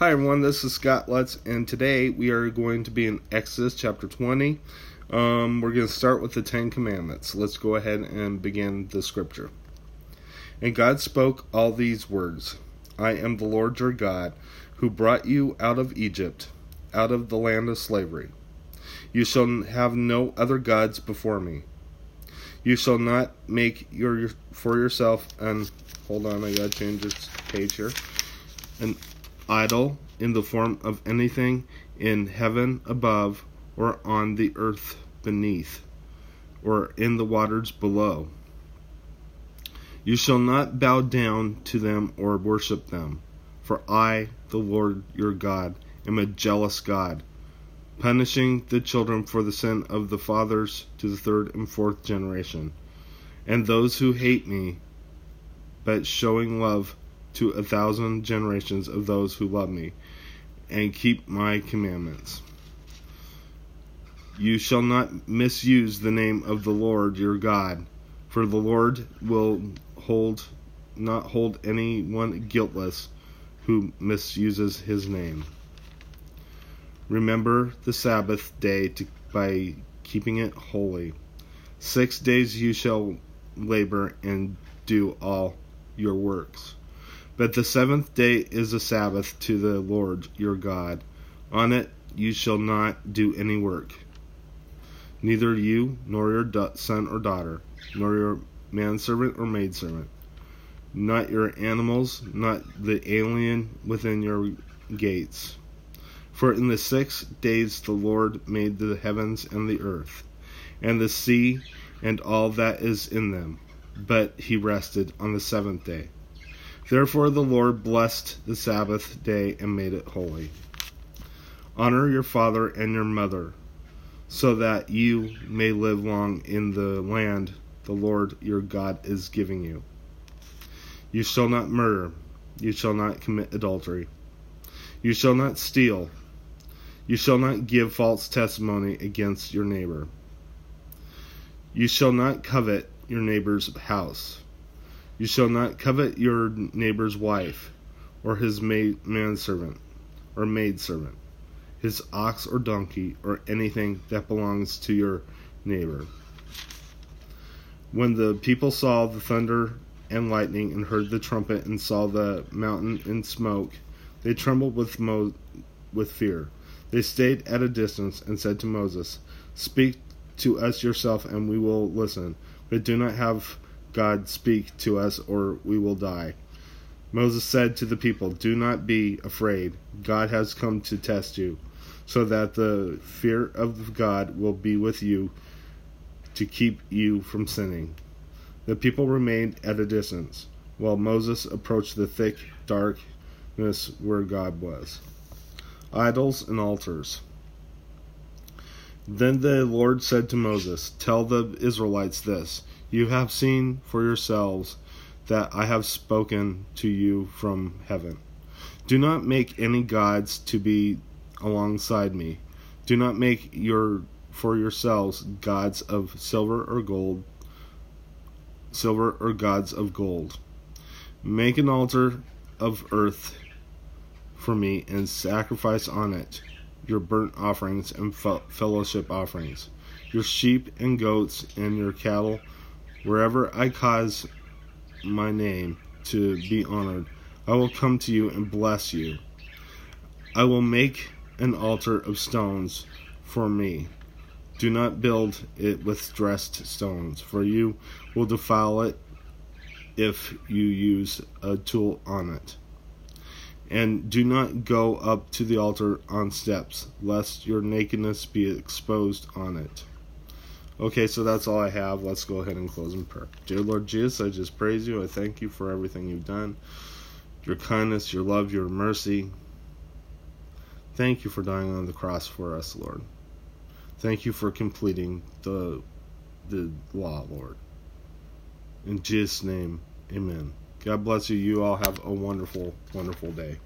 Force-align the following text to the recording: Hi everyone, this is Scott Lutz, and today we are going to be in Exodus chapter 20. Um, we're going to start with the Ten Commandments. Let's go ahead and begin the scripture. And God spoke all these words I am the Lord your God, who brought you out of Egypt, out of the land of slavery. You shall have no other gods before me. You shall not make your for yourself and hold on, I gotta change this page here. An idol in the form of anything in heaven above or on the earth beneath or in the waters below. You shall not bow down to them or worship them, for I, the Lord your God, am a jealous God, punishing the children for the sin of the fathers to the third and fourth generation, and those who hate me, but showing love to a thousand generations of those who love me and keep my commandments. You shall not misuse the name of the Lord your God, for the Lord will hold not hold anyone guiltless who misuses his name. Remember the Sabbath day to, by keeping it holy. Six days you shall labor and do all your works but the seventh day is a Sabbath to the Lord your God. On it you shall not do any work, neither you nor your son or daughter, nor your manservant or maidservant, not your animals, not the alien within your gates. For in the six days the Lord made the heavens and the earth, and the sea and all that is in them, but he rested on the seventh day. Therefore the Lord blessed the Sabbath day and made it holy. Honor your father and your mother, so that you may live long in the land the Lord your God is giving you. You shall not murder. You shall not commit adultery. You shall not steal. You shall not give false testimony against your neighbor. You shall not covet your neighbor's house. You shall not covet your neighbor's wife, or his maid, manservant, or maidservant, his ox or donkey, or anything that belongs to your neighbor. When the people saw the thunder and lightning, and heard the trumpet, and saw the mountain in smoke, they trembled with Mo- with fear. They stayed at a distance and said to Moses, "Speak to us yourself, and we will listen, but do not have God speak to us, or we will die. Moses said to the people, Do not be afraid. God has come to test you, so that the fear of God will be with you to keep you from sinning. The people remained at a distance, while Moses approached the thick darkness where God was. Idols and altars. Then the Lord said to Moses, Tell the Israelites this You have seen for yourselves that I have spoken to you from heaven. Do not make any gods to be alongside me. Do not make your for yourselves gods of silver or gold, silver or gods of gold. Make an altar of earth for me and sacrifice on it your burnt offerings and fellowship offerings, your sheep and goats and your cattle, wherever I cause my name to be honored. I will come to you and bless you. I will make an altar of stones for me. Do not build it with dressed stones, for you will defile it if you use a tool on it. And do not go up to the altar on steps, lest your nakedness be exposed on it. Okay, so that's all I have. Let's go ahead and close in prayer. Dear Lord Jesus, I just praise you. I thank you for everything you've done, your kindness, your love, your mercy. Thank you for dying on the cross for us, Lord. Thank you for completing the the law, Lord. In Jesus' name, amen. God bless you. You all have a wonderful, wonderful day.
Hi 0.00 0.12
everyone, 0.12 0.40
this 0.40 0.64
is 0.64 0.72
Scott 0.72 1.10
Lutz, 1.10 1.36
and 1.44 1.68
today 1.68 2.08
we 2.08 2.30
are 2.30 2.48
going 2.48 2.84
to 2.84 2.90
be 2.90 3.06
in 3.06 3.20
Exodus 3.30 3.74
chapter 3.74 4.08
20. 4.08 4.58
Um, 5.10 5.60
we're 5.60 5.72
going 5.72 5.88
to 5.88 5.92
start 5.92 6.22
with 6.22 6.32
the 6.32 6.40
Ten 6.40 6.70
Commandments. 6.70 7.34
Let's 7.34 7.58
go 7.58 7.74
ahead 7.74 8.00
and 8.00 8.40
begin 8.40 8.88
the 8.88 9.02
scripture. 9.02 9.50
And 10.62 10.74
God 10.74 11.00
spoke 11.00 11.44
all 11.52 11.70
these 11.70 12.08
words 12.08 12.56
I 12.98 13.10
am 13.10 13.36
the 13.36 13.44
Lord 13.44 13.78
your 13.78 13.92
God, 13.92 14.32
who 14.76 14.88
brought 14.88 15.26
you 15.26 15.54
out 15.60 15.78
of 15.78 15.94
Egypt, 15.98 16.48
out 16.94 17.12
of 17.12 17.28
the 17.28 17.36
land 17.36 17.68
of 17.68 17.76
slavery. 17.76 18.30
You 19.12 19.26
shall 19.26 19.64
have 19.64 19.94
no 19.94 20.32
other 20.34 20.56
gods 20.56 20.98
before 20.98 21.40
me. 21.40 21.64
You 22.64 22.74
shall 22.74 22.98
not 22.98 23.32
make 23.46 23.86
your 23.92 24.30
for 24.50 24.78
yourself 24.78 25.28
and 25.38 25.70
hold 26.08 26.24
on, 26.24 26.42
I 26.42 26.54
gotta 26.54 26.70
change 26.70 27.02
this 27.02 27.28
page 27.48 27.74
here. 27.74 27.92
An 28.80 28.96
idol 29.50 29.98
in 30.20 30.32
the 30.32 30.42
form 30.42 30.78
of 30.84 31.02
anything 31.04 31.64
in 31.98 32.28
heaven 32.28 32.80
above 32.86 33.44
or 33.76 33.98
on 34.04 34.36
the 34.36 34.52
earth 34.54 34.96
beneath 35.22 35.84
or 36.62 36.92
in 36.96 37.16
the 37.16 37.24
waters 37.24 37.70
below. 37.72 38.28
You 40.04 40.16
shall 40.16 40.38
not 40.38 40.78
bow 40.78 41.02
down 41.02 41.60
to 41.64 41.78
them 41.78 42.12
or 42.16 42.36
worship 42.36 42.86
them, 42.86 43.20
for 43.62 43.82
I, 43.88 44.28
the 44.50 44.58
Lord 44.58 45.02
your 45.14 45.32
God, 45.32 45.74
am 46.06 46.18
a 46.18 46.26
jealous 46.26 46.80
God, 46.80 47.22
punishing 47.98 48.64
the 48.68 48.80
children 48.80 49.24
for 49.24 49.42
the 49.42 49.52
sin 49.52 49.84
of 49.90 50.08
the 50.08 50.18
fathers 50.18 50.86
to 50.98 51.08
the 51.08 51.16
third 51.16 51.54
and 51.54 51.68
fourth 51.68 52.02
generation, 52.02 52.72
and 53.46 53.66
those 53.66 53.98
who 53.98 54.12
hate 54.12 54.46
me, 54.46 54.78
but 55.84 56.06
showing 56.06 56.60
love 56.60 56.96
to 57.34 57.50
a 57.50 57.62
thousand 57.62 58.24
generations 58.24 58.88
of 58.88 59.06
those 59.06 59.34
who 59.34 59.46
love 59.46 59.68
me 59.68 59.92
and 60.68 60.94
keep 60.94 61.28
my 61.28 61.60
commandments. 61.60 62.42
You 64.38 64.58
shall 64.58 64.82
not 64.82 65.28
misuse 65.28 66.00
the 66.00 66.10
name 66.10 66.42
of 66.44 66.64
the 66.64 66.70
Lord 66.70 67.18
your 67.18 67.36
God, 67.36 67.86
for 68.28 68.46
the 68.46 68.56
Lord 68.56 69.06
will 69.20 69.62
hold 69.96 70.44
not 70.96 71.30
hold 71.30 71.58
anyone 71.64 72.46
guiltless 72.48 73.08
who 73.64 73.92
misuses 74.00 74.80
his 74.80 75.08
name. 75.08 75.44
Remember 77.08 77.72
the 77.84 77.92
Sabbath 77.92 78.52
day 78.60 78.88
to, 78.88 79.06
by 79.32 79.74
keeping 80.02 80.38
it 80.38 80.52
holy. 80.52 81.14
Six 81.78 82.18
days 82.18 82.60
you 82.60 82.72
shall 82.72 83.16
labor 83.56 84.14
and 84.22 84.56
do 84.86 85.16
all 85.20 85.54
your 85.96 86.14
works 86.14 86.74
but 87.40 87.54
the 87.54 87.64
seventh 87.64 88.14
day 88.14 88.34
is 88.50 88.74
a 88.74 88.78
Sabbath 88.78 89.40
to 89.40 89.58
the 89.58 89.80
Lord 89.80 90.28
your 90.36 90.56
God. 90.56 91.02
On 91.50 91.72
it 91.72 91.88
you 92.14 92.34
shall 92.34 92.58
not 92.58 93.14
do 93.14 93.34
any 93.34 93.56
work, 93.56 93.94
neither 95.22 95.54
you 95.54 95.96
nor 96.04 96.32
your 96.32 96.70
son 96.74 97.08
or 97.08 97.18
daughter, 97.18 97.62
nor 97.96 98.14
your 98.14 98.40
manservant 98.70 99.38
or 99.38 99.46
maidservant, 99.46 100.10
not 100.92 101.30
your 101.30 101.58
animals, 101.58 102.22
not 102.34 102.60
the 102.78 103.00
alien 103.10 103.70
within 103.86 104.20
your 104.20 104.52
gates. 104.94 105.56
For 106.32 106.52
in 106.52 106.68
the 106.68 106.76
six 106.76 107.22
days 107.40 107.80
the 107.80 107.92
Lord 107.92 108.46
made 108.46 108.78
the 108.78 108.96
heavens 108.96 109.46
and 109.46 109.66
the 109.66 109.80
earth, 109.80 110.24
and 110.82 111.00
the 111.00 111.08
sea 111.08 111.60
and 112.02 112.20
all 112.20 112.50
that 112.50 112.82
is 112.82 113.08
in 113.08 113.30
them, 113.30 113.60
but 113.96 114.38
he 114.38 114.58
rested 114.58 115.14
on 115.18 115.32
the 115.32 115.40
seventh 115.40 115.84
day. 115.84 116.10
Therefore 116.88 117.30
the 117.30 117.42
Lord 117.42 117.82
blessed 117.82 118.46
the 118.46 118.56
Sabbath 118.56 119.22
day 119.22 119.56
and 119.60 119.76
made 119.76 119.92
it 119.92 120.06
holy. 120.06 120.50
Honor 121.76 122.08
your 122.08 122.22
father 122.22 122.68
and 122.68 122.92
your 122.92 123.04
mother, 123.04 123.52
so 124.28 124.54
that 124.56 124.90
you 124.90 125.36
may 125.46 125.72
live 125.72 126.04
long 126.04 126.42
in 126.44 126.72
the 126.72 127.00
land 127.00 127.52
the 127.84 127.92
Lord 127.92 128.36
your 128.40 128.60
God 128.60 128.98
is 129.04 129.28
giving 129.28 129.64
you. 129.64 129.82
You 131.12 131.22
shall 131.22 131.48
not 131.48 131.68
murder. 131.68 132.12
You 132.60 132.72
shall 132.72 132.94
not 132.94 133.20
commit 133.20 133.54
adultery. 133.54 134.08
You 135.02 135.12
shall 135.14 135.34
not 135.34 135.58
steal. 135.58 136.10
You 137.06 137.16
shall 137.16 137.38
not 137.38 137.66
give 137.66 137.94
false 137.94 138.28
testimony 138.28 138.94
against 138.94 139.54
your 139.54 139.64
neighbor. 139.64 140.06
You 141.72 141.88
shall 141.88 142.12
not 142.12 142.44
covet 142.44 142.88
your 143.08 143.20
neighbor's 143.20 143.74
house. 143.76 144.40
You 145.20 145.26
shall 145.26 145.50
not 145.50 145.78
covet 145.78 146.16
your 146.16 146.48
neighbor's 146.48 147.14
wife, 147.14 147.72
or 148.24 148.36
his 148.36 148.62
maid, 148.62 149.06
manservant, 149.06 149.76
or 150.34 150.46
maidservant, 150.46 151.14
his 151.78 152.00
ox 152.10 152.46
or 152.46 152.58
donkey, 152.58 153.16
or 153.22 153.42
anything 153.46 154.00
that 154.08 154.28
belongs 154.28 154.78
to 154.78 154.94
your 154.94 155.20
neighbor. 155.62 156.06
When 157.92 158.14
the 158.14 158.32
people 158.32 158.70
saw 158.70 159.04
the 159.04 159.20
thunder 159.20 159.74
and 160.08 160.30
lightning, 160.30 160.72
and 160.72 160.86
heard 160.86 161.10
the 161.10 161.18
trumpet, 161.18 161.66
and 161.66 161.78
saw 161.78 162.06
the 162.06 162.46
mountain 162.50 163.02
in 163.04 163.22
smoke, 163.22 163.72
they 164.22 164.32
trembled 164.32 164.74
with 164.74 164.98
Mo- 164.98 165.34
with 165.92 166.10
fear. 166.10 166.48
They 166.92 167.02
stayed 167.02 167.46
at 167.46 167.62
a 167.62 167.68
distance 167.68 168.22
and 168.22 168.40
said 168.40 168.58
to 168.60 168.66
Moses, 168.66 169.18
"Speak 169.54 169.98
to 170.38 170.58
us 170.58 170.82
yourself, 170.82 171.26
and 171.26 171.46
we 171.46 171.58
will 171.58 171.90
listen, 171.90 172.36
but 172.70 172.84
do 172.84 172.96
not 172.96 173.16
have 173.16 173.58
God 173.92 174.28
speak 174.28 174.76
to 174.78 174.98
us, 174.98 175.18
or 175.20 175.58
we 175.64 175.78
will 175.78 175.94
die. 175.94 176.34
Moses 177.12 177.42
said 177.42 177.76
to 177.76 177.84
the 177.84 177.96
people, 177.96 178.30
Do 178.30 178.54
not 178.54 178.86
be 178.86 179.18
afraid. 179.24 179.74
God 180.02 180.30
has 180.30 180.54
come 180.54 180.80
to 180.82 180.96
test 180.96 181.36
you, 181.38 181.58
so 182.06 182.24
that 182.24 182.54
the 182.54 183.00
fear 183.02 183.46
of 183.54 183.94
God 183.94 184.38
will 184.38 184.52
be 184.52 184.76
with 184.76 185.02
you 185.02 185.30
to 186.34 186.46
keep 186.46 186.80
you 186.88 187.20
from 187.20 187.46
sinning. 187.46 187.94
The 188.66 188.76
people 188.76 189.08
remained 189.08 189.56
at 189.64 189.80
a 189.80 189.86
distance, 189.86 190.46
while 190.78 190.96
Moses 190.96 191.44
approached 191.44 191.96
the 191.96 192.06
thick 192.06 192.36
darkness 192.66 193.92
where 193.98 194.22
God 194.22 194.60
was. 194.60 195.00
Idols 195.92 196.48
and 196.48 196.60
altars. 196.60 197.20
Then 199.08 199.40
the 199.40 199.64
Lord 199.64 200.04
said 200.04 200.28
to 200.28 200.36
Moses, 200.36 200.90
Tell 201.00 201.24
the 201.24 201.56
Israelites 201.60 202.20
this 202.20 202.62
You 202.90 203.08
have 203.08 203.30
seen 203.30 203.80
for 203.84 204.02
yourselves 204.02 204.76
that 205.26 205.50
I 205.52 205.66
have 205.66 205.86
spoken 205.86 206.66
to 206.76 206.88
you 206.88 207.26
from 207.26 207.80
heaven. 207.86 208.18
Do 208.86 208.98
not 208.98 209.24
make 209.24 209.58
any 209.58 209.82
gods 209.82 210.38
to 210.38 210.58
be 210.58 210.98
alongside 211.40 212.14
me. 212.14 212.40
Do 212.86 212.96
not 212.96 213.16
make 213.16 213.50
your 213.52 214.02
for 214.30 214.56
yourselves 214.56 215.22
gods 215.22 215.82
of 215.82 216.20
silver 216.20 216.64
or 216.64 216.82
gold, 216.82 217.24
silver 218.72 219.16
or 219.20 219.32
gods 219.32 219.72
of 219.72 219.92
gold. 219.92 220.38
Make 221.22 221.58
an 221.58 221.68
altar 221.68 222.22
of 222.58 222.84
earth 222.92 223.36
for 224.34 224.54
me 224.54 224.84
and 224.88 225.08
sacrifice 225.08 225.86
on 225.86 226.14
it 226.14 226.42
your 226.86 227.00
burnt 227.00 227.34
offerings 227.36 227.92
and 227.92 228.14
fellowship 228.14 229.10
offerings, 229.10 229.70
your 230.10 230.22
sheep 230.24 230.72
and 230.80 230.98
goats 230.98 231.46
and 231.56 231.78
your 231.78 231.92
cattle, 231.92 232.40
wherever 233.04 233.54
I 233.54 233.68
cause 233.68 234.26
my 235.04 235.30
name 235.30 235.78
to 236.04 236.36
be 236.36 236.64
honored. 236.64 237.06
I 237.46 237.54
will 237.54 237.70
come 237.70 237.98
to 238.00 238.12
you 238.12 238.30
and 238.30 238.50
bless 238.50 238.92
you. 238.92 239.18
I 240.34 240.44
will 240.44 240.62
make 240.62 241.10
an 241.38 241.54
altar 241.54 241.98
of 241.98 242.18
stones 242.18 242.86
for 243.24 243.48
me. 243.48 243.88
Do 244.58 244.70
not 244.70 245.00
build 245.00 245.46
it 245.56 245.84
with 245.84 246.12
dressed 246.14 246.66
stones, 246.66 247.20
for 247.20 247.42
you 247.42 247.76
will 248.14 248.26
defile 248.26 248.82
it 248.82 248.98
if 249.96 250.34
you 250.48 250.64
use 250.64 251.20
a 251.42 251.56
tool 251.56 252.00
on 252.06 252.34
it. 252.34 252.56
And 253.70 254.10
do 254.10 254.24
not 254.24 254.64
go 254.64 254.96
up 254.96 255.30
to 255.32 255.44
the 255.44 255.56
altar 255.56 256.00
on 256.08 256.30
steps, 256.30 256.88
lest 257.00 257.46
your 257.46 257.62
nakedness 257.62 258.26
be 258.26 258.50
exposed 258.50 259.26
on 259.34 259.56
it. 259.56 259.84
Okay, 260.80 261.06
so 261.06 261.22
that's 261.22 261.46
all 261.46 261.58
I 261.58 261.68
have. 261.68 262.02
Let's 262.02 262.24
go 262.24 262.38
ahead 262.38 262.56
and 262.56 262.66
close 262.66 262.94
in 262.94 263.04
prayer. 263.04 263.28
Dear 263.44 263.60
Lord 263.60 263.86
Jesus, 263.86 264.18
I 264.18 264.30
just 264.30 264.56
praise 264.56 264.88
you. 264.88 265.02
I 265.02 265.06
thank 265.06 265.42
you 265.42 265.50
for 265.50 265.70
everything 265.70 266.08
you've 266.08 266.24
done, 266.24 266.56
your 267.44 267.56
kindness, 267.56 268.14
your 268.14 268.22
love, 268.22 268.50
your 268.50 268.66
mercy. 268.66 269.30
Thank 270.94 271.22
you 271.22 271.30
for 271.30 271.42
dying 271.42 271.76
on 271.76 271.84
the 271.84 271.92
cross 271.92 272.26
for 272.26 272.56
us, 272.56 272.74
Lord. 272.74 273.02
Thank 273.98 274.24
you 274.24 274.32
for 274.32 274.50
completing 274.50 275.22
the 275.42 275.82
the 276.48 276.70
law, 276.94 277.26
Lord. 277.28 277.56
In 278.86 279.02
Jesus' 279.02 279.42
name, 279.42 279.82
amen. 280.10 280.54
God 280.82 281.04
bless 281.04 281.28
you. 281.28 281.36
You 281.36 281.62
all 281.62 281.76
have 281.76 282.02
a 282.04 282.10
wonderful, 282.10 282.74
wonderful 282.94 283.32
day. 283.32 283.58